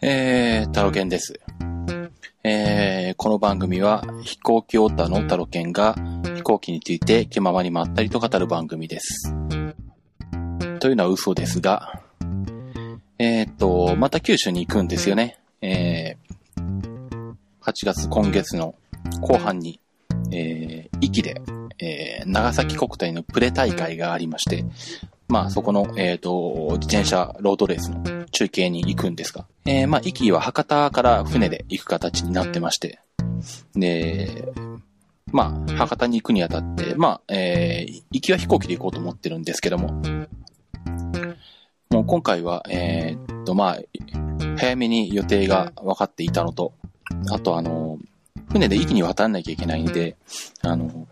[0.00, 1.40] えー、タロケンです。
[2.44, 5.96] えー、この番組は飛行機オタのタロケンが
[6.36, 9.34] 飛行機について気ままにまったりと語る番組です。
[10.78, 12.00] というのは嘘ですが、
[13.18, 15.40] えーっと、また九州に行くんですよね。
[15.62, 18.76] えー、8月今月の
[19.20, 19.80] 後半に、
[20.30, 21.42] えー、壱岐で、
[21.80, 24.64] えー、長崎国体のプレ大会がありまして、
[25.26, 33.00] まあそこの、えーっと、自転車ロードレースの中継に行くんですが、えー、まあ、壱岐は博多から船で行く形になってまして、
[33.74, 34.52] で、
[35.30, 40.02] まあ、博多に行くにあたって、まあ、えー、行きは飛行機で行こうと思ってるんですけども、
[41.90, 43.78] もう今回は、えーっと、まあ、
[44.58, 46.74] 早めに予定が分かっていたのと、
[47.30, 47.98] あとあの、
[48.50, 50.16] 船で壱岐に渡らなきゃいけないんで、
[50.62, 51.06] あの、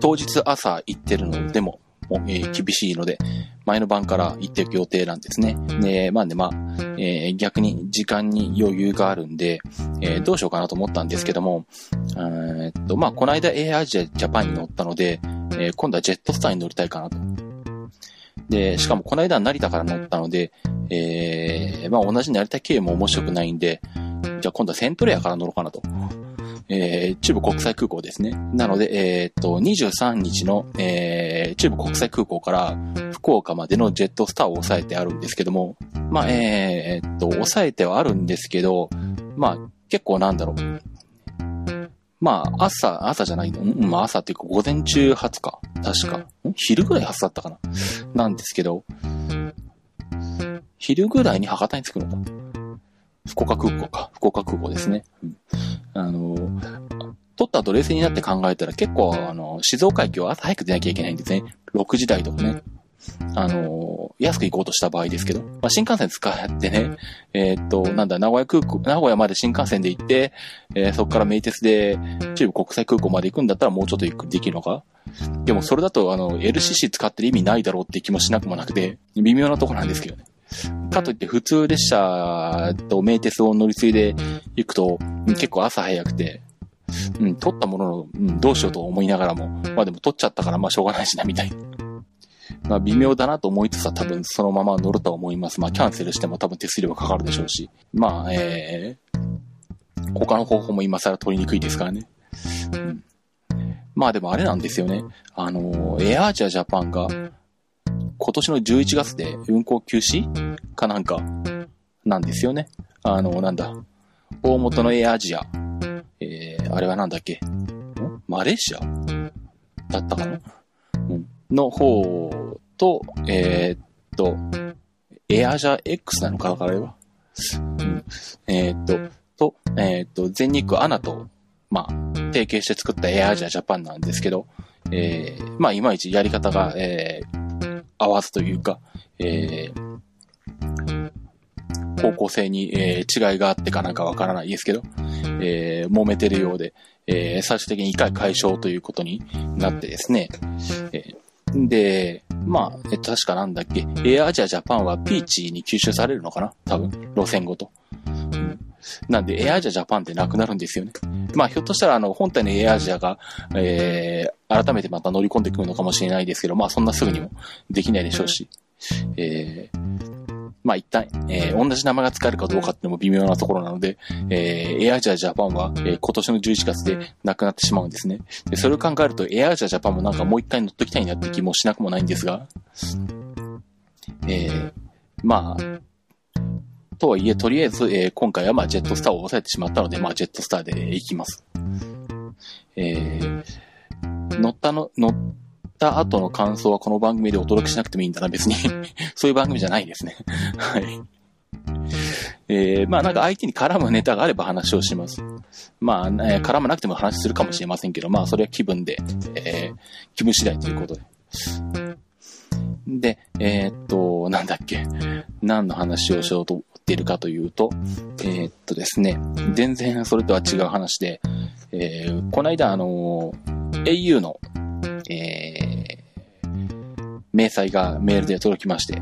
[0.00, 1.80] 当日朝行ってるのでも、
[2.26, 3.18] え厳しいので、
[3.66, 5.56] 前の晩から行っていく予定なんですね。
[5.80, 6.50] で、まあね、まあ、
[6.96, 9.60] えー逆に時間に余裕があるんで、
[10.00, 11.66] えーどうしようかなと思ったんですけども、
[12.16, 15.20] えーっと、まあ、この間 Air Asia Japan に乗ったので、
[15.58, 17.18] え今度はジェットスターに乗りたいかなと。
[18.48, 20.52] で、しかもこの間は成田から乗ったので、
[20.90, 23.80] えまあ、同じ成田経由も面白くないんで、
[24.40, 25.82] じゃあ今度はセントレアから乗ろうかなと。
[26.68, 28.30] えー中部国際空港ですね。
[28.52, 32.76] なので、えーっと、23日の、えー中部国際空港から
[33.12, 35.76] 福岡までのジェットスターを抑えてあるんですけども、
[36.10, 38.90] まあ、えーっと、抑えてはあるんですけど、
[39.36, 40.82] まあ、結構なんだろう。
[42.20, 43.60] まあ、朝、朝じゃないの？
[43.60, 45.60] うんまあ、朝っていうか午前中発か。
[45.82, 46.26] 確か。
[46.56, 47.58] 昼ぐらい発だったかな。
[48.14, 48.84] なんですけど、
[50.78, 52.30] 昼ぐらいに博多に着くのか。
[53.28, 54.10] 福岡空港か。
[54.14, 55.04] 福岡空港ですね。
[55.22, 55.36] うん
[55.94, 56.36] あの、
[57.36, 61.42] 取った後冷静になって考えたら結構、あの、静岡駅を朝早く出なきゃいけないんですね。
[61.74, 62.62] 6時台とかね。
[63.34, 66.96] あの、安く行こうとした場合ですけど、まあ、新幹線使ってね、
[67.32, 70.32] えーっと、なんだ、名古屋空港、名古屋まで新幹線で行って、
[70.74, 71.98] えーそこから名鉄で
[72.34, 74.82] 中部国際空港まで行くんだったらもうちょっと行くできるのか
[75.44, 80.24] でもそれだと、あの、LCC 使ってる意味ないだろうって気もしなくもなくて、微妙なとこなんですけどね。
[80.90, 84.14] かといって普通列車と名鉄を乗り継いで
[84.56, 86.42] 行くと、結構朝早くて、
[87.20, 91.56] うん、取ったものの、うん、どうしようと思いながらも、まあでも取っちゃったからまあしょうがないしな、みたいな。
[92.68, 95.60] まあ微妙だなと思いつつは多分そのまま乗るとは思います。
[95.60, 97.68] まあキャンセルしても多分手数料がかかるでしょうし。
[97.92, 102.08] まあ、えー、他の方法も今更取りにくいですからね。
[102.72, 103.04] うん、
[103.94, 105.04] まあでもあれなんですよね。
[105.34, 107.06] あの、エアージアジャパンが
[108.18, 111.20] 今年の11月で運行休止かなんか
[112.04, 112.68] なんですよね。
[113.02, 113.72] あの、なんだ。
[114.42, 115.46] 大元のエアアジア。
[116.20, 117.40] えー、あれはなんだっけ？
[118.26, 118.80] マレーシア？
[119.88, 120.40] だったかな？
[121.08, 121.26] うん。
[121.50, 123.86] の方と、えーっ
[124.16, 124.36] と、
[125.28, 126.94] エアジャ X なのかな、あれは。
[127.78, 128.04] うん。
[128.46, 128.98] えーっと、
[129.36, 131.28] と、えーっと、全日空アナと、
[131.70, 134.46] まあ、提携して作ったエアアジアジャパンなんですけど、
[134.90, 137.37] えー、まあ、いまいちやり方が、えー、
[137.98, 138.78] 合わずというか、
[139.18, 140.00] えー、
[142.00, 144.82] 方向性に、えー違いがあってかなんかわからないですけど、
[145.40, 146.74] えー揉めてるようで、
[147.06, 149.22] えー最終的に一回解消ということに
[149.56, 150.28] なってですね、
[150.92, 151.16] えー
[151.50, 156.52] で、まあ、えっと、確かなんだっけ、エアアジアジャパンはピーチに吸収されるのかな？
[156.66, 157.70] 多分、路線ごと。
[158.06, 158.58] うん
[159.08, 160.92] なんで、エアアジアジャパンってなくなるんですよね。
[161.34, 163.18] まあ、ひょっとしたら、あの、本体のエアアジアが、
[163.54, 167.30] えー、改めてまた乗り込んでくるのかもしれないですけど、まあ、そんなすぐにも
[167.70, 168.48] できないでしょうし、
[169.16, 173.98] えー、まあ、一旦、えー、同じ名前が使えるかどうかっていうのも微妙なところなので、
[174.30, 178.20] えー、エアアジアジャパンは、えー今年の11月でなくなってしまうんですね。
[178.48, 182.46] で、それを考えると、エアアジアジャパンもなんかもう一回乗っときたいなって気もしなくもないんですが、
[184.26, 184.72] えー、
[185.22, 191.44] まあ、とはいえ、とりあえず、えー今回はまあジェットスターを抑えてしまったので、まあジェットスターで行きます。
[192.76, 193.44] えー、
[194.02, 195.14] 乗ったの、乗っ
[195.78, 198.54] た後の感想はこの番組でお届けしなくてもいいんだな、別に。
[199.14, 200.16] そういう番組じゃないですね。
[200.56, 200.84] はい。
[202.48, 205.22] えー、まあなんか相手に絡むネタがあれば話をします。
[205.80, 208.96] まあ、ね、絡まなくても話するかもしれませんけど、まあそれは気分で、
[209.34, 209.76] えー、
[210.14, 211.00] 気分次第ということで。
[212.86, 214.86] で、えーっと、なんだっけ。
[215.42, 217.70] 何の話をしようと思っているかというと、
[218.22, 219.20] えーっとですね、
[219.52, 221.20] 全然それとは違う話で、
[221.70, 223.34] えー、この間あの、
[223.84, 224.40] au の、
[225.10, 229.00] えー、明細がメールで届きまして、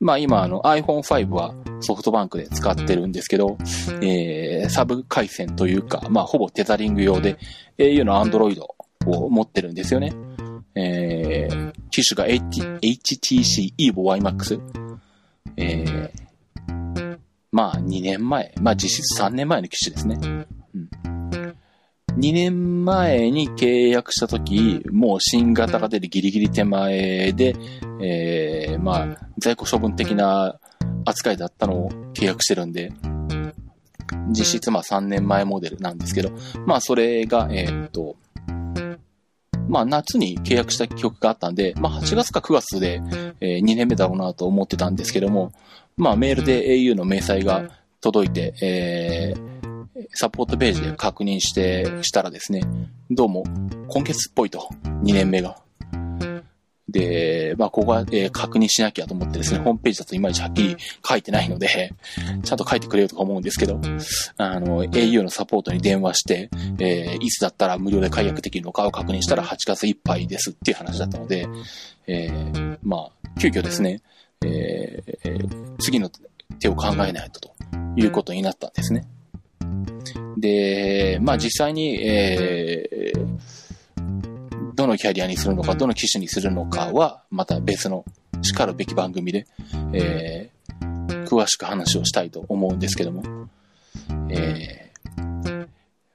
[0.00, 3.56] まあ今あの iPhone5 はソフトバンクで使ってるんですけど、
[4.02, 7.38] えー、サブ回線というか、まあほぼテザリング用で
[7.78, 8.60] au の Android
[9.06, 10.12] を持ってるんですよね。
[10.74, 14.60] えー、機種が HTC Evo YMAX。
[15.56, 17.18] えー、
[17.52, 20.46] まあ2年前、まあ実質3年前の機種ですね。
[22.20, 22.24] うん。
[22.24, 27.56] 2年前に契約した時、もう新型が出るギリギリ手前で、
[28.02, 30.58] えー、まあ、在庫処分的な
[31.04, 32.92] 扱いだったのを契約してるんで、
[34.28, 36.30] 実質まあ3年前モデルなんですけど、
[36.66, 38.16] まあそれが、えー、っと、
[39.68, 43.00] まあ夏に契約した記憶があったんで、まあ8月か9月で、
[43.40, 45.52] えー、2年目だろうなと思ってたんですけども、
[45.96, 47.70] まあメールで au の明細が
[48.00, 49.49] 届いて、えー、
[50.12, 52.62] サポートページで確認して、したらですね、
[53.10, 53.44] どうも
[53.88, 55.56] 今月っぽいと、2年目が。
[56.90, 60.76] で、まあ、ここは、えー、確認しなきゃと思ってですね、ホームページだといまいちはっきり
[61.08, 61.94] 書いてないので、
[62.42, 63.80] ちゃんと書いてくれよとか思うんですけど、
[64.36, 71.46] あの、au のサポートに電話して、えー、いつだったら無料で解約できるのかを確認したら8月いっぱいですっていう話だったので、
[72.06, 74.02] えー、まあ、急遽ですね、
[74.44, 76.10] えー、次の
[76.58, 77.54] 手を考えないとと
[77.96, 79.06] いうことになったんですね。
[80.38, 88.04] で、まあ実際に、えー、どのキャリアにするのか、どの機種にするのかは、また別の
[88.42, 89.46] 叱るべき番組で、
[89.92, 93.22] えー、詳しく話をしたいと思うんですけども、
[94.30, 95.68] えー、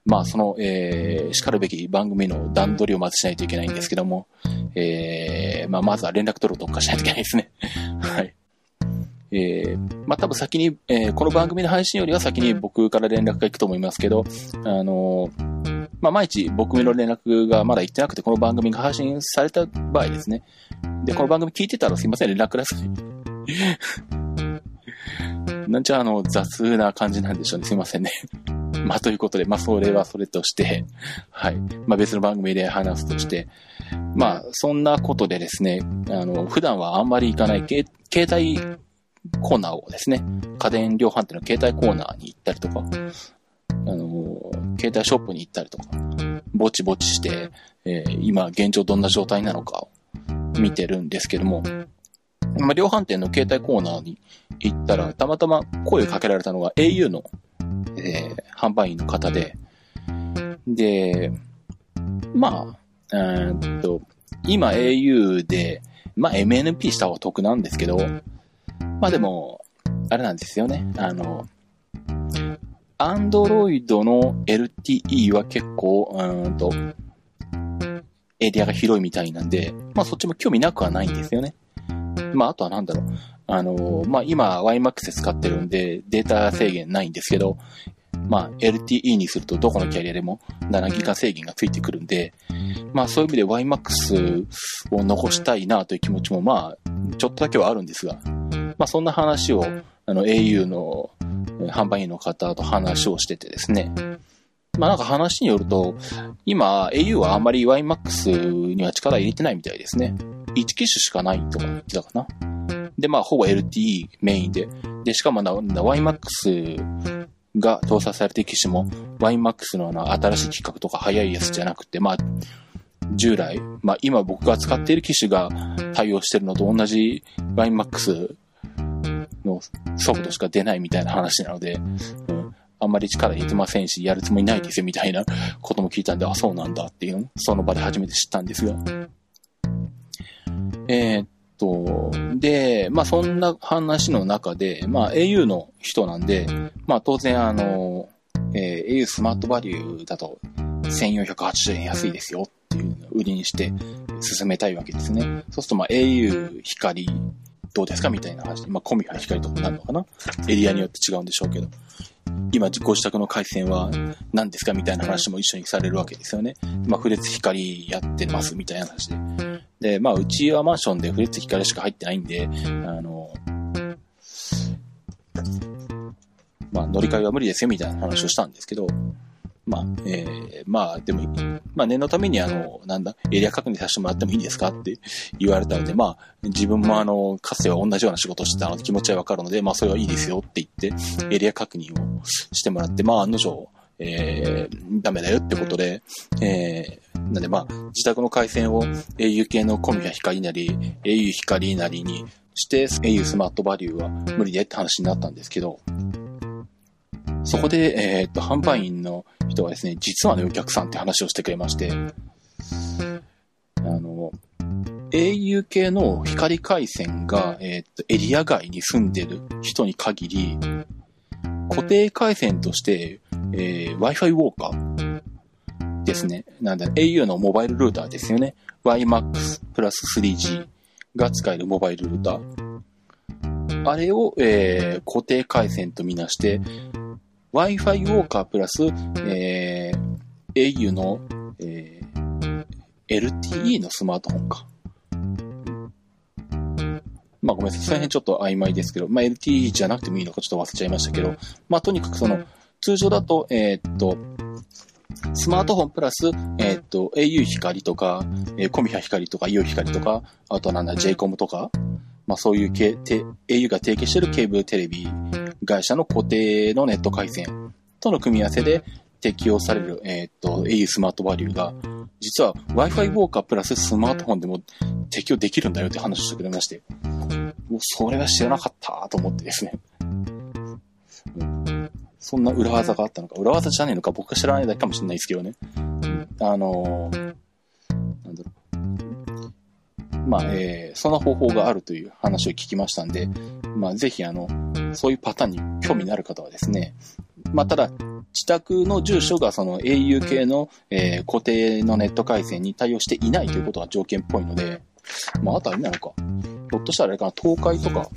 [0.04, 4.26] まあ、その、えー、叱るべき番組の段取りをまずしないといけないんですけども、
[4.74, 7.50] えー、まあ、まずは連絡取るを特化しないといけないですね。
[8.00, 8.34] はい。
[9.30, 14.24] えー、まあ、多分先に、えー、この番組の配信よりは先に僕から連絡が行くと思いますけど、
[14.64, 15.56] あのー
[16.00, 20.42] まあ、毎日僕の連絡がまだ行ってなくて、この番組が配信された場合ですね。
[21.04, 22.90] で、この番組聞いてたらすいません、連絡ください。
[25.68, 27.66] なんちゃあの、雑な感じなんでしょうね。
[27.66, 28.10] すいませんね。
[28.86, 30.84] まあ、ということで、まあ、それはそれとして、
[31.30, 31.56] はい。
[31.86, 33.48] まあ、別の番組で話すとして、
[34.14, 37.84] まあ、そんなことでですね、あの、普段はあんまり行かない、携
[38.32, 38.60] 帯
[39.40, 40.22] コーナーをですね、
[40.58, 42.84] 家電量販店の携帯コーナーに行ったりとか、
[43.70, 45.84] あの、携帯ショップに行ったりとか、
[46.54, 47.50] ぼちぼちして、
[47.84, 49.88] えー、今現状どんな状態なのかを
[50.58, 51.62] 見てるんですけども、
[52.58, 54.18] まあ、量販店の携帯コーナーに
[54.60, 57.22] 行ったら、たまたま声をかけられたのが au の、
[57.96, 59.56] えー、販売員の方で、
[60.66, 61.32] で、
[62.34, 62.76] ま
[63.10, 64.02] あ、えー、っと、
[64.46, 65.82] 今 au で、
[66.16, 67.98] まあ MNP した方が得なんですけど、
[69.00, 69.60] まあでも、
[70.10, 70.86] あれなんですよね。
[70.96, 71.46] あの、
[72.98, 76.72] アンドロイドの LTE は結構、うんと、
[78.40, 81.54] エリアが広いみたいなんで、まあそっちも興味なくはないんですよね。
[82.34, 83.04] まああとはなんだろう。
[83.46, 87.58] あの、まあ今 YMAX 使ってるんでデータ制限ないんですけど、
[88.28, 90.40] まあ LTE にするとどこのキャリアでも
[90.70, 92.32] 7ギガ制限がついてくるんで、
[92.92, 94.46] まあそういう意味で YMAX
[94.90, 98.18] を残したいなという気持ちもまあちょっとだけはあるんですが、
[98.78, 99.64] まあそんな話を
[100.06, 101.10] あの au の
[101.68, 103.90] 販売員の方と話をしててですね。
[104.78, 105.94] まあなんか話によると、
[106.44, 110.14] 今 au はあんまり YMAX には力入れてないみたいですね。
[110.54, 112.26] 1機種しかないとか言ってたかな。
[112.98, 114.68] で、まあほぼ LTE メインで。
[115.04, 117.28] で、しかもな、YMAX
[117.58, 118.86] が搭載されている機種も
[119.18, 122.16] YMAX のあの新しい規格とか速いやつじゃなくて、まあ
[123.14, 125.48] 従来、まあ今僕が使っている機種が
[125.94, 127.22] 対応してるのと同じ
[127.54, 128.34] YMAX
[129.46, 129.60] の
[129.96, 131.74] 速度しか出ないみたいな話なので、
[132.28, 135.24] うん、あんまり力入れてませんし、やるつもりないですよみたいな
[135.60, 138.76] ことも聞いたんで、あ、そうなんだっていうのその場で初めて知ったんですが。
[140.88, 141.28] えー、っ
[141.58, 146.46] と、で、まあそんな話の中で、まあ au の人なんで、
[146.86, 148.08] まあ当然あの、
[148.54, 150.38] えー、au スマートバリューだと
[150.82, 153.72] 1480円安いですよっていうのを売りにして
[154.20, 155.22] 進めたいわけですね。
[155.50, 157.08] そうするとまあ au 光
[157.76, 158.08] どうですか？
[158.08, 160.06] みたいな話で、まあ、コミは光とかなるのかな？
[160.48, 161.68] エリアによって違うんでしょうけど。
[162.52, 163.90] 今、ご自宅の回線は
[164.32, 164.72] 何ですか？
[164.72, 166.54] みたいな話も一緒にされるわけですよね。
[166.86, 169.16] まあ、フレッツ光やってますみたいな話で。
[169.78, 172.48] で、まあ、うちはマンションでフレッツ光しか入ってないんで、あ
[173.02, 173.30] の、
[176.72, 178.86] まあ、乗り換えは無理ですよみたいな話をしたんですけど、
[179.66, 184.98] まあ、えー、まあ、でも、まあ、念のために、あの、なんだ、エリア確認させてもらってもいいですかって
[185.38, 193.68] 言われたので、まあ、自分もあの、かつては同じような仕事をしてたので気持ちはわかるので、まあ、それはいいですよって言って、エリア確認をしてもらって、まあ、案の定、
[193.98, 196.02] えー、ダメだよってことで、
[196.40, 200.70] えー、なんでまあ、自宅の回線を au 系のコミや光なり、
[201.04, 205.80] au 光なりにして、au スマートバリューは無理でって話になったんですけど、
[207.44, 214.32] そこで、えー、っと、販売員の人はですね、実はね、お客さんって話をしてくれまして、あの、
[215.10, 220.58] au 系の光回線が、えー、っと、エリア外に住んでる人に限り、
[221.70, 223.20] 固定回線として、
[223.52, 226.44] えー Wi-Fi ウォーカーですね。
[226.60, 228.54] なんだ、au のモバイルルーターですよね。
[228.84, 230.66] YMAX プラス 3G
[231.16, 233.88] が使えるモバイルルーター。
[233.88, 236.60] あれを、えー固定回線とみなして、
[237.56, 238.84] Wi-Fi ウォーカープラス、
[239.26, 241.20] えー au の、
[241.58, 242.66] えー
[243.08, 244.66] LTE のスマートフォンか。
[247.40, 247.80] まあごめんなさい。
[247.80, 251.34] その辺ちょっと曖昧ですけど、まあ LTE じゃなくてもいいのかちょっと忘れちゃいましたけど、
[251.70, 252.44] まあとにかくその、
[252.82, 254.18] 通常だと、えーっと、
[255.32, 256.26] スマートフォンプラス、
[256.58, 258.22] えーっと、au 光とか、
[258.58, 261.70] えーコミハ光とか、イオ光とか、あとはなんだ、JCOM とか、
[262.26, 265.08] まあそういうけて au が提携しているケーブルテレビ
[265.66, 268.84] 会社の固定のネット回線との組み合わせで
[269.20, 271.74] 適用される、えーっと、au スマートバリューが、
[272.20, 274.62] 実は Wi-Fi ウォーカープラススマートフォンでも
[275.10, 276.82] 適用できるんだよって話をしてくれまして、
[277.68, 279.72] もうそれは知らなかったと思ってですね。
[281.38, 285.52] うんそんな裏技があったのか、裏技じゃねえのか僕が知らないだけかもしれないですけどね。
[286.40, 287.35] あのー。
[290.26, 293.28] まあ、えーその方法があるという話を聞きましたんで、
[293.76, 294.48] まあ、ぜひ、あの、
[294.94, 296.94] そういうパターンに興味のある方はですね、
[297.52, 297.90] まあ、ただ、
[298.34, 304.80] 自宅の住所がその au 系の、えー固定のネット回線に対応していないということが条件っぽいので、
[305.42, 306.12] まあ、あとはあれなのか。
[306.70, 308.08] ひょっとしたらあれかな、東海とか、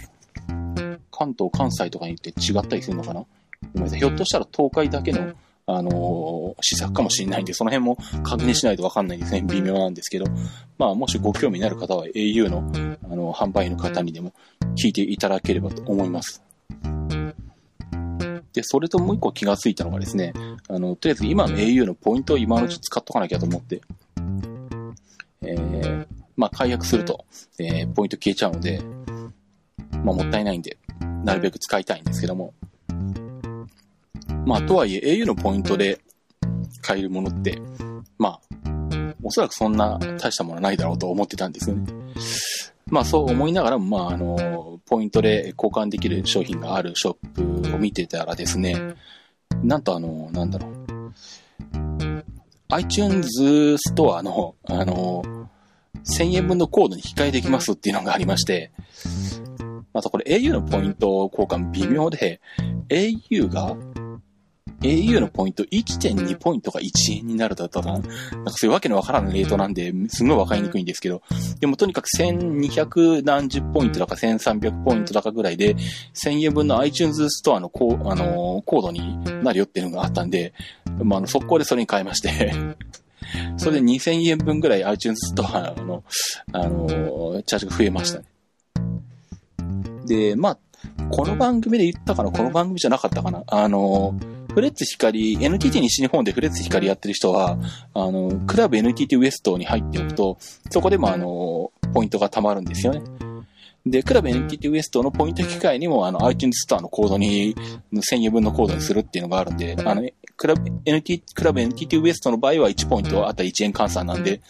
[1.11, 3.19] 関東、関西とかに行って違ったりするのかな？
[3.21, 3.27] ご
[3.75, 3.99] めんなさい。
[3.99, 5.33] ひょっとしたら東海だけの、
[5.75, 9.41] あのー施策かもしれないんで、その辺も確認しないとわかんないですね。
[9.41, 10.25] 微妙なんですけど。
[10.77, 14.33] まあ、もしご興味のある方は au の、あの、販売員の方にでも
[14.81, 16.41] 聞いていただければと思います。
[18.53, 20.33] で、それともう一個気がついたのがですね、
[20.67, 23.81] あの、とりあえず今の au のポイントを今のうち使っとかなきゃと思って、
[25.41, 27.25] えー、まあ、解約すると、
[27.59, 28.81] えー、ポイント消えちゃうので、
[30.03, 30.77] まあ、もったいないんで、
[31.23, 32.53] なるべく使いたいんですけども、
[34.49, 35.99] まあ、とはいえ au のポイントで
[36.81, 37.61] 買えるものって、
[38.17, 41.93] まあ、おそらくそんな大したものはないだろうと思ってたんですよね。
[42.87, 48.95] まあそう思いながらも、まああの、ポイントで交換できる商品があるショップを見てたらですね、
[49.61, 52.23] なんとあの、なんだろう。
[52.69, 55.21] iTunes ストアの、あの、
[56.05, 58.71] 1000円分のコードに引き換えできますっていうのがありまして、
[59.93, 62.41] またこれ au のポイント交換微妙で、
[62.89, 63.75] au が
[64.81, 71.21] au のポイント1.2ポイントが1円になるだったかななんかそういうわけのわからないレートなんで、すごいわかりにくいんですけど、
[71.59, 75.75] でもとにかく1200何十ポイントだか1300ポイントだかぐらいで、
[76.13, 80.53] 1000円分の iTunes ストアのコー,、あのーコードになるよっていうのがあったんで、
[81.03, 82.53] まあ、あの、速攻でそれに変えまして、
[83.57, 86.03] それで2000円分ぐらい iTunes ストアの、
[86.51, 88.25] あのーチャージが増えましたね。
[90.05, 90.57] で、まあ、
[91.11, 97.57] この番組で言ったかなこの番組じゃなかったかなあのーフレッツ光、NTT 西日本でフレッツ光やってる人は、
[97.93, 100.37] あの、クラブ NTT ウエストに入っておくと、
[100.69, 103.01] そこでもあの、ポイントが貯まるんですよね。
[103.85, 107.55] で、クラブ NTT ウエストのポイント機械にも、あの、iTunes ストアのコードに、
[107.93, 110.03] 1000円分のコードにするっていうのがあるんで、あの、
[110.35, 114.41] クラブ NTT、クラブ NTT ウエストの場合は1ポイントあったら1円換算なんで、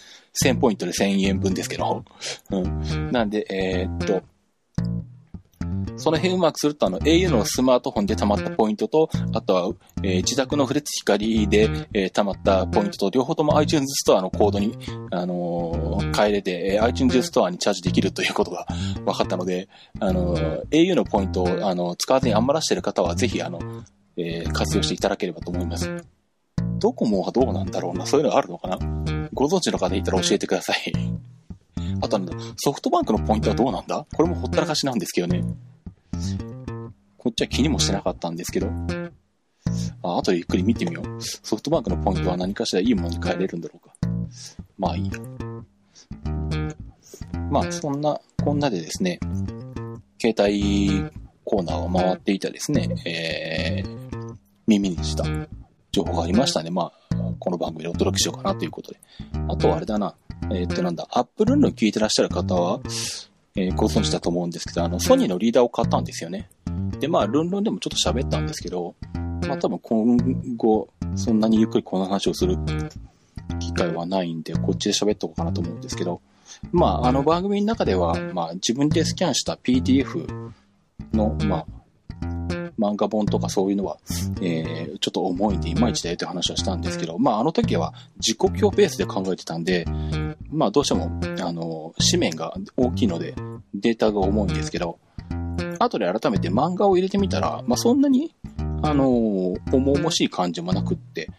[0.43, 2.05] 1000ポイントで1000円分ですけど、
[2.51, 3.11] うん。
[3.11, 4.23] なんで、えーっと、
[5.97, 9.71] その辺うまくすると、あの、au のスマートフォンで溜まったポイントと、あとは、
[10.03, 14.77] えー自宅のフレッツ光で、えー溜まったポイントと、両方とも iTunes ストアのコードに、
[15.11, 18.65] あのー変えれて、えー iTunes ストアにチャージできるということが
[19.05, 19.67] 分かったので、
[19.99, 23.59] あのー au のポイントを、あの、使わずに余らしている方は、ぜひ、あの、
[24.17, 25.89] えー活用していただければと思います。
[26.79, 28.77] ドコモはどうなんだろうなそういうのがあるのかな
[29.33, 30.93] ご存知の方いたら教えてください。
[32.09, 34.05] となんだ、ソフトバンクのポイントはどうなんだ？
[34.13, 35.43] これもほったらかしなんですけどね。
[37.17, 38.67] こっちは気にもしてなかったんですけど。
[40.01, 41.21] あ、後でゆっくり見てみよう。
[41.21, 43.93] ソフトバンクのポイントは何かしらいいものに変えれるんだろうか。
[44.77, 45.19] まあいいや。
[47.51, 49.19] まあそんな、こんなでですね、
[50.21, 51.03] 携帯
[51.43, 54.35] コーナーを回っていたですね、えー、
[54.67, 55.25] 耳にした
[55.91, 56.69] 情報がありましたね。
[56.69, 58.99] まあ、この番組でお届けしようかなということで。
[59.47, 60.15] あとあれだな、
[60.51, 62.79] えーっとなんだ、アップルンルン聞いてらっしゃる方は、
[63.55, 66.49] えーご存知だと思うんですけど、あの、ソニーのリーダーを買ったんですよね。
[66.99, 68.95] で、まあ、ルンルンでもちょっと喋ったんですけど、
[69.47, 70.17] まあ多分今
[70.57, 72.57] 後、そんなにゆっくりこの話をする
[73.59, 76.21] 機会はないんで、こっちで喋っとこうかなと思うんですけど、
[76.71, 80.51] まあ、あの番組の中では、まあ、自分でスキャンした PDF
[81.13, 81.65] の、まあ、
[82.79, 83.97] 漫画本とかそういうのは、
[84.41, 89.85] えー、ちょっと重いんでいまいちだよという話はしたんですけど、まあ、あの時は自己強ベースで考えてたんで、
[90.51, 93.35] まあ、どうしても、あの、紙面が大きいので、
[93.73, 94.99] データが重いんですけど、
[95.79, 98.35] 後で改めて漫画を入れてみたら、まあ、そんなに、
[98.81, 101.29] あの、重々しい感じもなくって、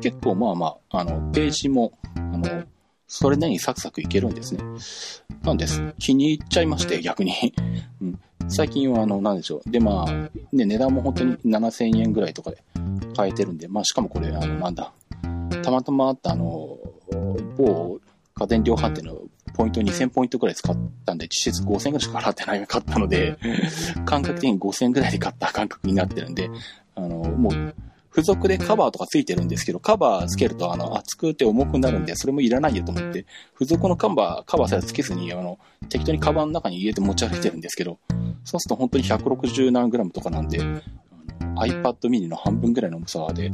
[0.00, 2.64] 結構まあまあ、あの、ページも、あの、
[3.06, 4.62] それなりにサクサクいけるんですね。
[5.42, 5.82] なんです。
[5.98, 7.34] 気に入っちゃいまして、逆に。
[8.00, 9.70] うん、最近は、あの、なんでしょう。
[9.70, 10.12] で、まあ、
[10.52, 12.62] ね、値段も本当に7000円ぐらいとかで
[13.16, 14.92] 買えてるんで、まあ、しかもこれ、あの、なんだ、
[15.62, 16.78] たまたまあった、あの、
[17.56, 18.00] 某
[18.34, 19.18] 家電量販店の
[19.54, 23.38] ポイント2000ポイントくらい使ったんで、実質5000円ぐらいしか払ってないが買ったので、
[24.04, 26.50] 感覚的に5000円ぐらいで買った感覚になってるんで、
[26.94, 27.74] あの、もう、
[28.10, 33.24] 付属でカバーとかついてるんですけど、カバーつけるとあの厚くて重くなるんで、それもいらないよと思って、
[33.54, 35.58] 付属のカバー、カバーさえつけずに、あの、
[35.88, 37.98] 適当にカバンの中に入れて持ち歩いてるんですけど、
[38.44, 40.58] そうすると本当に160何グラムとかなんで、
[41.56, 43.50] iPad mini の半分ぐらいの重さで、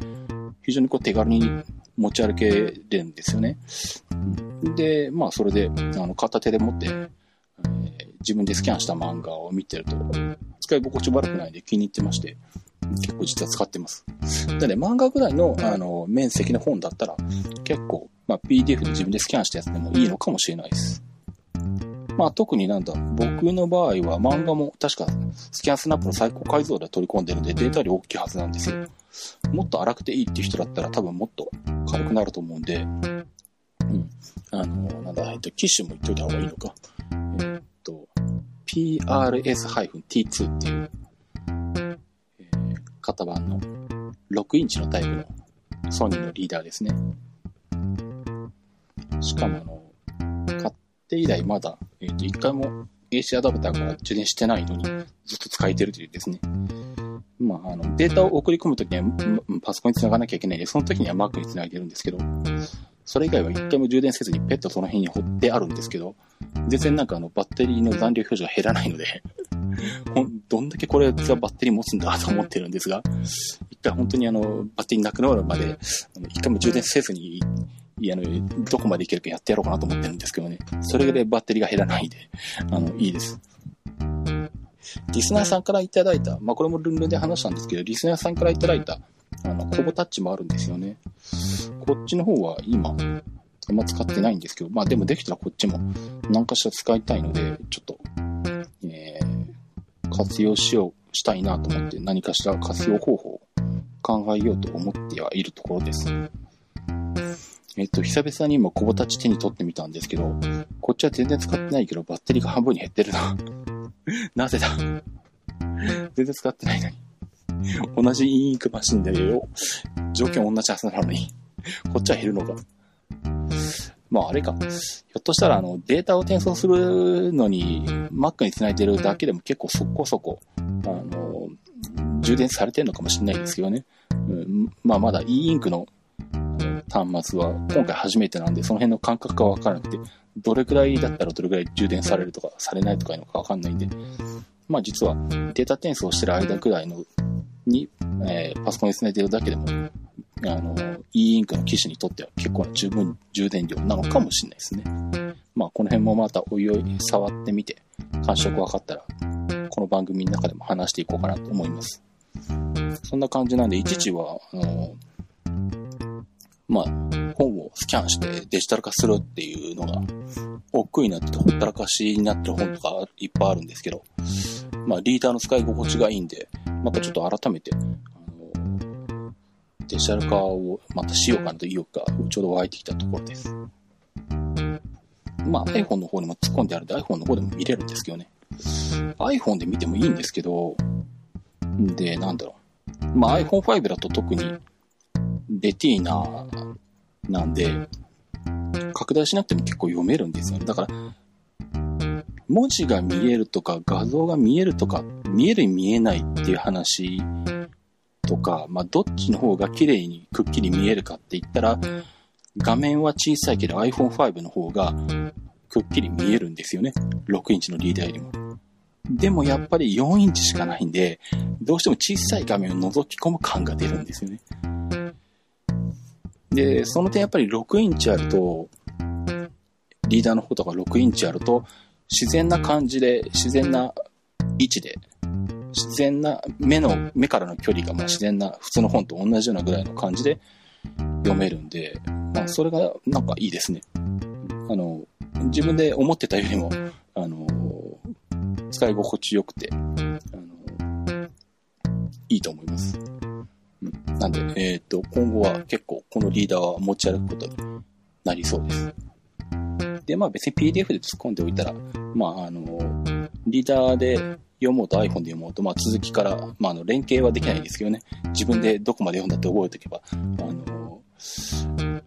[0.63, 1.49] 非常にこう手軽に
[1.99, 3.59] 持ち歩けるんですよね。
[4.77, 7.09] で、まあそれで、あの、片手で持って、え、
[8.21, 9.97] 自分でスキャンした漫画を見てると、
[10.61, 12.37] 使い心地悪くないで気に入ってまして、
[13.03, 14.05] 結構実は使ってます。
[14.47, 17.17] なので漫画ぐらいの、あの、面積の本だったら、
[17.65, 21.03] 結構、まあ PDF で自分でスキャンしたやつでもいいのかもしれないです。
[22.17, 25.07] まあ特になんだ、僕の場合は漫画も確か
[25.53, 28.87] スキャンスナップの最高解像度で取り込んでるんでデータ量大きいはずなんですよ。
[29.53, 31.51] もっと荒くていいっていう人だったら多分もっと
[31.91, 34.11] 軽くなると思うんで、うん。
[34.51, 36.75] あの、なんだ、えっと、機種も言っといた方がいいのか。
[37.41, 38.09] えっと、
[38.67, 40.91] PRS-T2 っていう、
[42.39, 43.61] えー、型番の
[44.31, 46.91] 6インチのタイプのソニーのリーダーですね。
[49.21, 49.57] しかも
[50.21, 50.75] あの、買っ
[51.09, 54.85] て以来まだ、えっ、と、一回も AC アダプターから充電してないのに
[55.25, 56.41] ずっと使えてるというですね。
[57.41, 59.05] まあ、あの、データを送り込むときには、
[59.63, 62.19] パソコンに繋がなきゃいけないんで、その時には Mac に繋いでるんですけど、
[63.05, 66.15] それ以外は一回も充電せずにペットその辺に掘ってあるんですけど、
[66.69, 69.23] 全然なんかあの、バッテリーの残量表示が減らないので
[70.49, 73.03] どんだけこれがバッテリー持つんだと思ってるんですが、
[73.71, 75.79] 一回本当にあの、バッテリーなくなるまで、
[76.29, 77.41] 一回も充電せずに、
[78.01, 80.59] いや、あの、どこまでいけるかやってやろうかなと思ってるんですけどね。
[80.83, 82.17] それぐらいバッテリーが減らないで、
[82.71, 83.41] あの、いいです。
[85.13, 88.99] リスナーさんからいただいた、まあ、これもルンルンで話したんですけど、リスナーさんからいただいた、
[89.45, 90.97] あの、コボタッチもあるんですよね。
[91.87, 95.79] こっちの方は今、あんま使ってないんですけど、まあでもできたらこっちも
[96.31, 97.99] 何かしら使いたいので、ちょっと、
[98.85, 103.41] えー、活用しよう、したいなと思って何かしら活用方法を
[104.03, 106.09] 考えようと思ってはいるところです。
[107.77, 110.35] えっと、久々に今、コボタッチ手に取ってみたんですけど、
[110.81, 113.37] こっちは全然使ってないけど、バッテリーが半分に減ってるな。
[114.35, 114.69] なぜだ？
[116.15, 116.97] 全然使ってないのに。
[117.97, 119.49] 同じインクマシンだけど、
[120.13, 121.29] 条件同じはずなのに、
[121.93, 122.55] こっちは減るのか。
[124.11, 124.53] まああれか。
[124.53, 131.49] ひょっとしたらあのデータを転送するのに Mac に繋いでるだけでも結構そこそこ、あの、
[132.21, 133.85] 充電されてるのかもしれないですけどね。
[134.11, 135.87] うん、まあまだ e インクの
[136.91, 139.99] 端末は今回初めてなんで、その辺の感覚がわからなくて、
[140.43, 143.89] どれくらいだったらどれくらい充電されるとか、されないとかいうのかわかんないんで、
[144.69, 145.15] まあ実は
[145.55, 147.05] データ転送してる間くらいの
[147.67, 147.89] に、
[148.27, 150.75] えー、パソコンに繋いでるだけでも、あの、
[151.13, 154.85] e インクの機種にとっては結構な十分充電量なのかもしれないですね。
[155.55, 157.83] まあこの辺もまたおいおい触ってみて、
[158.25, 159.05] 感触分かったら、
[159.71, 162.03] この番組の中でも話していこうかなと思います。
[163.03, 164.95] そんな感じなんで、いちちは、あの、
[166.69, 166.85] まあ、
[167.89, 170.03] キャンしてデジタル化するっていうのが、
[170.73, 174.05] 億劫になっててほったらかしになってる本とかいっぱいあるんですけど、
[174.87, 176.49] まあ、リーダーの使い心地がいいんで、
[176.85, 179.33] またちょっと改めて、あの、
[179.89, 183.55] デジタル化をまたしようかなというか、ちょうど湧いてきたところです。
[185.47, 188.29] まあ、iPhone の方にも突っ込んであるんで iPhone の方でも見れるんですけどね。
[189.19, 190.77] iPhone で見てもいいんですけど、
[191.79, 192.55] で、なんだろ
[193.15, 193.19] う。
[193.19, 194.45] まあ iPhone5 だと特に
[195.49, 196.47] レティーナ
[197.29, 197.89] なんで、
[198.95, 200.65] 拡大しなくても結構読めるんですよね。
[200.65, 200.89] だから、
[202.49, 207.21] 文字が見えるとか画像が見えるとか、見える見えないっていう話
[208.23, 211.79] とか、まあ、どっちの方が綺麗にくっきり見えるかって言ったら、
[212.57, 214.95] 画面は小さいけど iPhone5 の方が
[215.69, 216.93] くっきり見えるんですよね。
[217.29, 218.59] 6インチのリーダーよりも。
[219.11, 221.21] でもやっぱり4インチしかないんで、
[221.61, 224.41] どうしても小さい画面を覗き込む感が出るんですよね。
[226.51, 228.69] で、その点やっぱり6インチあると、
[230.09, 231.65] リーダーの方とか6インチあると、
[232.11, 233.93] 自然な感じで、自然な
[234.59, 234.97] 位置で、
[235.73, 240.39] 自然な目の、目からの距離がまあ自然な普通の本と同じようなぐらいの感じで
[241.23, 242.01] 読めるんで、
[242.35, 243.83] まあそれがなんかいいですね。
[244.71, 245.05] あの、
[245.45, 246.71] 自分で思ってたよりも、
[247.15, 247.47] あの、
[248.71, 251.29] 使い心地よくて、あの、
[252.29, 252.99] いいと思います。
[253.83, 257.81] うん、なんで、えっ、と、今後は結構このリーダーは持ち歩くことに
[258.25, 258.95] なりそうです。
[260.05, 261.73] で、まあ別に PDF で突っ込んでおいたら、
[262.13, 262.65] まああの、
[263.47, 268.01] リーダーで読もうと iPhone で読もうと、まあ続きから、まああの連携はできないんですけどね、
[268.31, 270.17] 自分でどこまで読んだって覚えておけば、あ
[270.53, 271.03] の、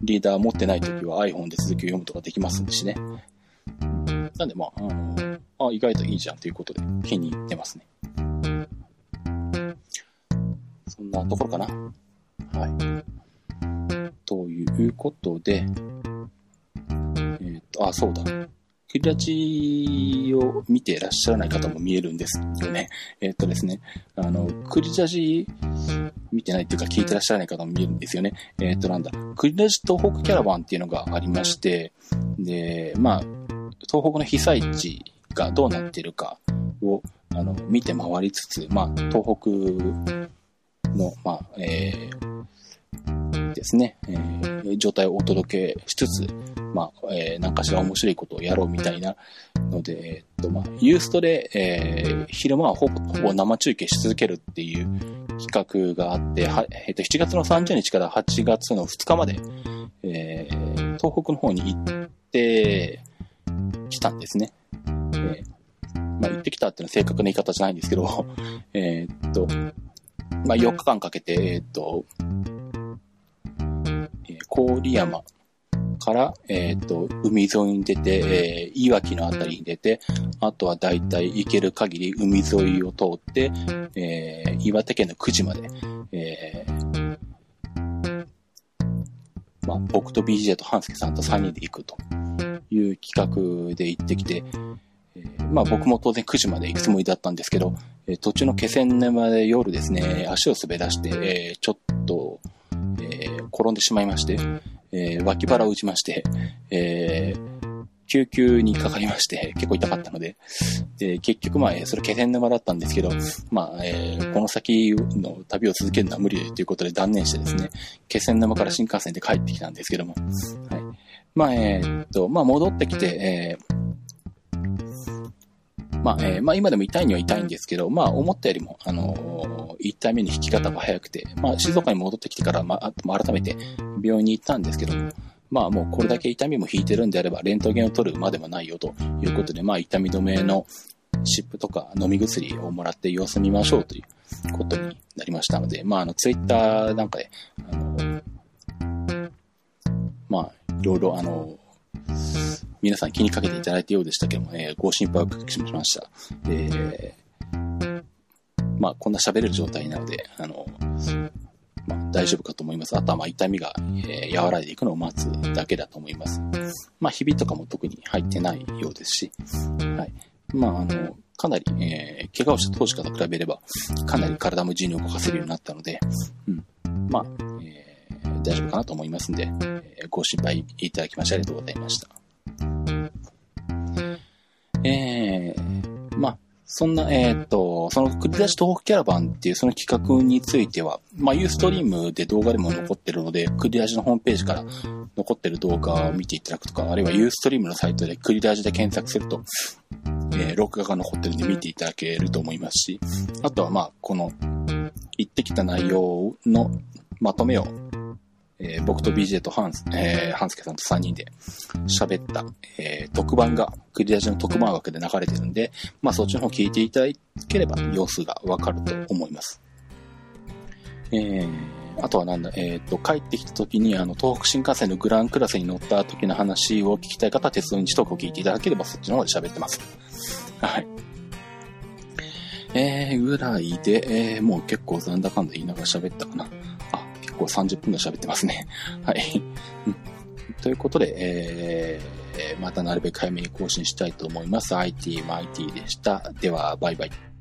[0.02, 2.94] リーダー持ってない時は iPhone で続きを読むとかできますしね。
[4.36, 7.86] なんでまあ、あの、あ、意外といいじゃんということで気に入ってますね。
[10.86, 11.66] そんなところかな。
[12.52, 13.21] はい。
[14.82, 15.64] ということで、
[17.40, 18.24] えっとあ、そうだ。
[18.24, 22.88] クリラジを見ていらっしゃらない方も見えるんですよね。
[23.20, 23.80] えっとですね、
[24.16, 25.46] あの、クリラジ
[26.32, 28.32] 見てないっていうか聞いてらっしゃらない方も見えるんですよね。
[28.60, 31.92] えっとなんだ、クリラジ東北キャラバンっていうのがありまして、
[32.40, 33.20] で、まあ、
[33.88, 35.00] 東北の被災地
[35.32, 36.38] がどうなってるか
[36.82, 37.00] を、
[37.36, 39.50] あの、見て回りつつ、まあ、東北
[40.90, 46.26] の、まあ、えー、ですね、えー、状態をお届けしつつ、
[46.74, 49.16] まあ、えー、何かしら面白いことをやろうみたいな
[49.70, 54.86] ので、えっと、まあ、ユーストで、えー、昼間はほぼ、ほぼ生中継し続けるっていう
[55.38, 59.38] 企画があって、は、えっと、7月の30日から8月の2日まで、
[60.02, 63.00] えー、東北の方に行って
[63.90, 64.52] きたんですね。
[64.86, 68.26] えー、まあ、行ってきたっていうのは正確な言い方じゃないんですけど、
[68.74, 69.46] えー、っと、
[70.46, 72.04] まあ、4日間かけて、え、っと、
[74.54, 75.24] 郡山、
[76.02, 80.00] から、えっ、ー、と、海沿いに出て、えー、いわきのあたりに出て、
[80.40, 83.52] あとはだいたい行ける限り海沿いを通って、
[83.94, 85.70] えー、岩手県の久慈まで、
[86.10, 87.18] えー、
[89.66, 91.96] まあ、僕と BJ と半助さんと3人で行くと
[92.70, 94.42] いう企画で行ってきて、
[95.14, 97.74] えー、まあ僕も当然9時まで行くつもりだったんですけど、
[98.08, 101.91] えー、途中の気仙沼で夜ですね、足を滑らして、えー、ちょっ
[103.52, 104.38] 転んでしまいまして、
[104.92, 106.22] えー、脇腹を打ちまして、
[106.70, 107.62] えー、
[108.06, 110.36] 救急にかかりまして、結構痛かったので、
[110.98, 113.10] で結局まあ、それ気仙沼だったんですけど、
[113.50, 117.70] まあ、えー、この先の旅を続けるのは無理ということで断念してですね、
[118.08, 120.82] 気仙沼から新幹線で帰ってきたんですけども、はい。
[121.34, 123.71] まあ、えー、っと、まあ、戻ってきて、えー、
[126.02, 133.56] まあ、えー、まあ、今でも痛いには痛いんですけど、まあ、思ったよりも、あのー、1体目に引き方が早くて、まあ、静岡に戻ってきてから、まあ、改めて
[134.02, 134.94] 病院に行ったんですけど、
[135.52, 140.66] まあもうこれだけ痛みも引いてるんであれば、レントゲンを取るまでもないよということで、まあ痛み止めの
[141.24, 144.02] 湿布とか飲み薬をもらって様子見ましょうとい
[144.48, 147.30] うことになりましたので、まああのツイッターなんかで、
[147.70, 148.22] あの、
[150.30, 151.58] まあいろいろあの、
[152.82, 156.10] 皆さん気にかけていただいたようでしたけども、えー、ご心配をおかけしました。
[156.48, 158.02] えー、
[158.78, 160.66] まあこんな喋れる状態なので、あの、
[161.86, 162.96] まあ、大丈夫かと思います。
[162.96, 166.40] あとはまあ痛みが、えー、和らいでいくのを待つだけだと思います。
[166.98, 169.32] まあ、ひびとかも特に入ってないようですし、
[169.96, 170.12] はい。
[170.52, 173.60] まあ、あの、かなり、えー、怪我をした当時から比べれば、
[174.06, 176.00] かなり体も自由に動かせるようになったので、
[176.48, 176.64] うん。
[177.08, 177.24] まあ、
[177.62, 182.21] えー、大丈夫かなと思いますんで、えー、ご心配いただきましてありがとうございました。
[184.84, 186.38] えー、まあ、
[186.74, 194.64] そんな、えー、と、その繰り出し東北キャラバンっていうその企画については、まあ、ユーストリームで動画でも残ってるので、繰り出しのホームページから
[195.16, 199.44] 残ってる動画を見ていただくとか、あるいはユーストリームのサイトで繰り出しで検索すると、
[200.32, 203.00] えー、録画が残ってるんで見ていただけると思いますし、
[203.42, 204.32] あとはまあ、この、
[205.18, 206.70] 言ってきた内容の
[207.20, 207.66] まとめを
[208.64, 211.26] えー、僕と BJ とハンス、えー、ハンスケさんと3人で
[211.86, 212.44] 喋った、
[212.78, 217.06] えー、特番が、クリアジの特番枠で流れてるんで、まあそっちの方聞いていただ
[217.48, 219.60] ければ様子がわかると思います。
[221.10, 221.48] えー、
[222.00, 229.80] あとはなんだ、えっ、ー、と、帰ってきた時に、あの、東北新幹線のグランクラスに乗った時の話を聞きたい方は、鉄道日トークを聞いていただければ、そっちの方で喋ってます。
[230.60, 230.86] はい。
[232.74, 236.46] えー、ぐらいで、えー、もう結構残高んだ言いながら喋ったかな。
[237.42, 238.66] 構30分ぐらい喋ってますね。
[239.04, 239.42] はい。
[240.62, 244.76] ということで、えー、またなるべく早めに更新したいと思います。
[244.76, 246.32] IT も IT でした。
[246.40, 247.31] では、バイバイ。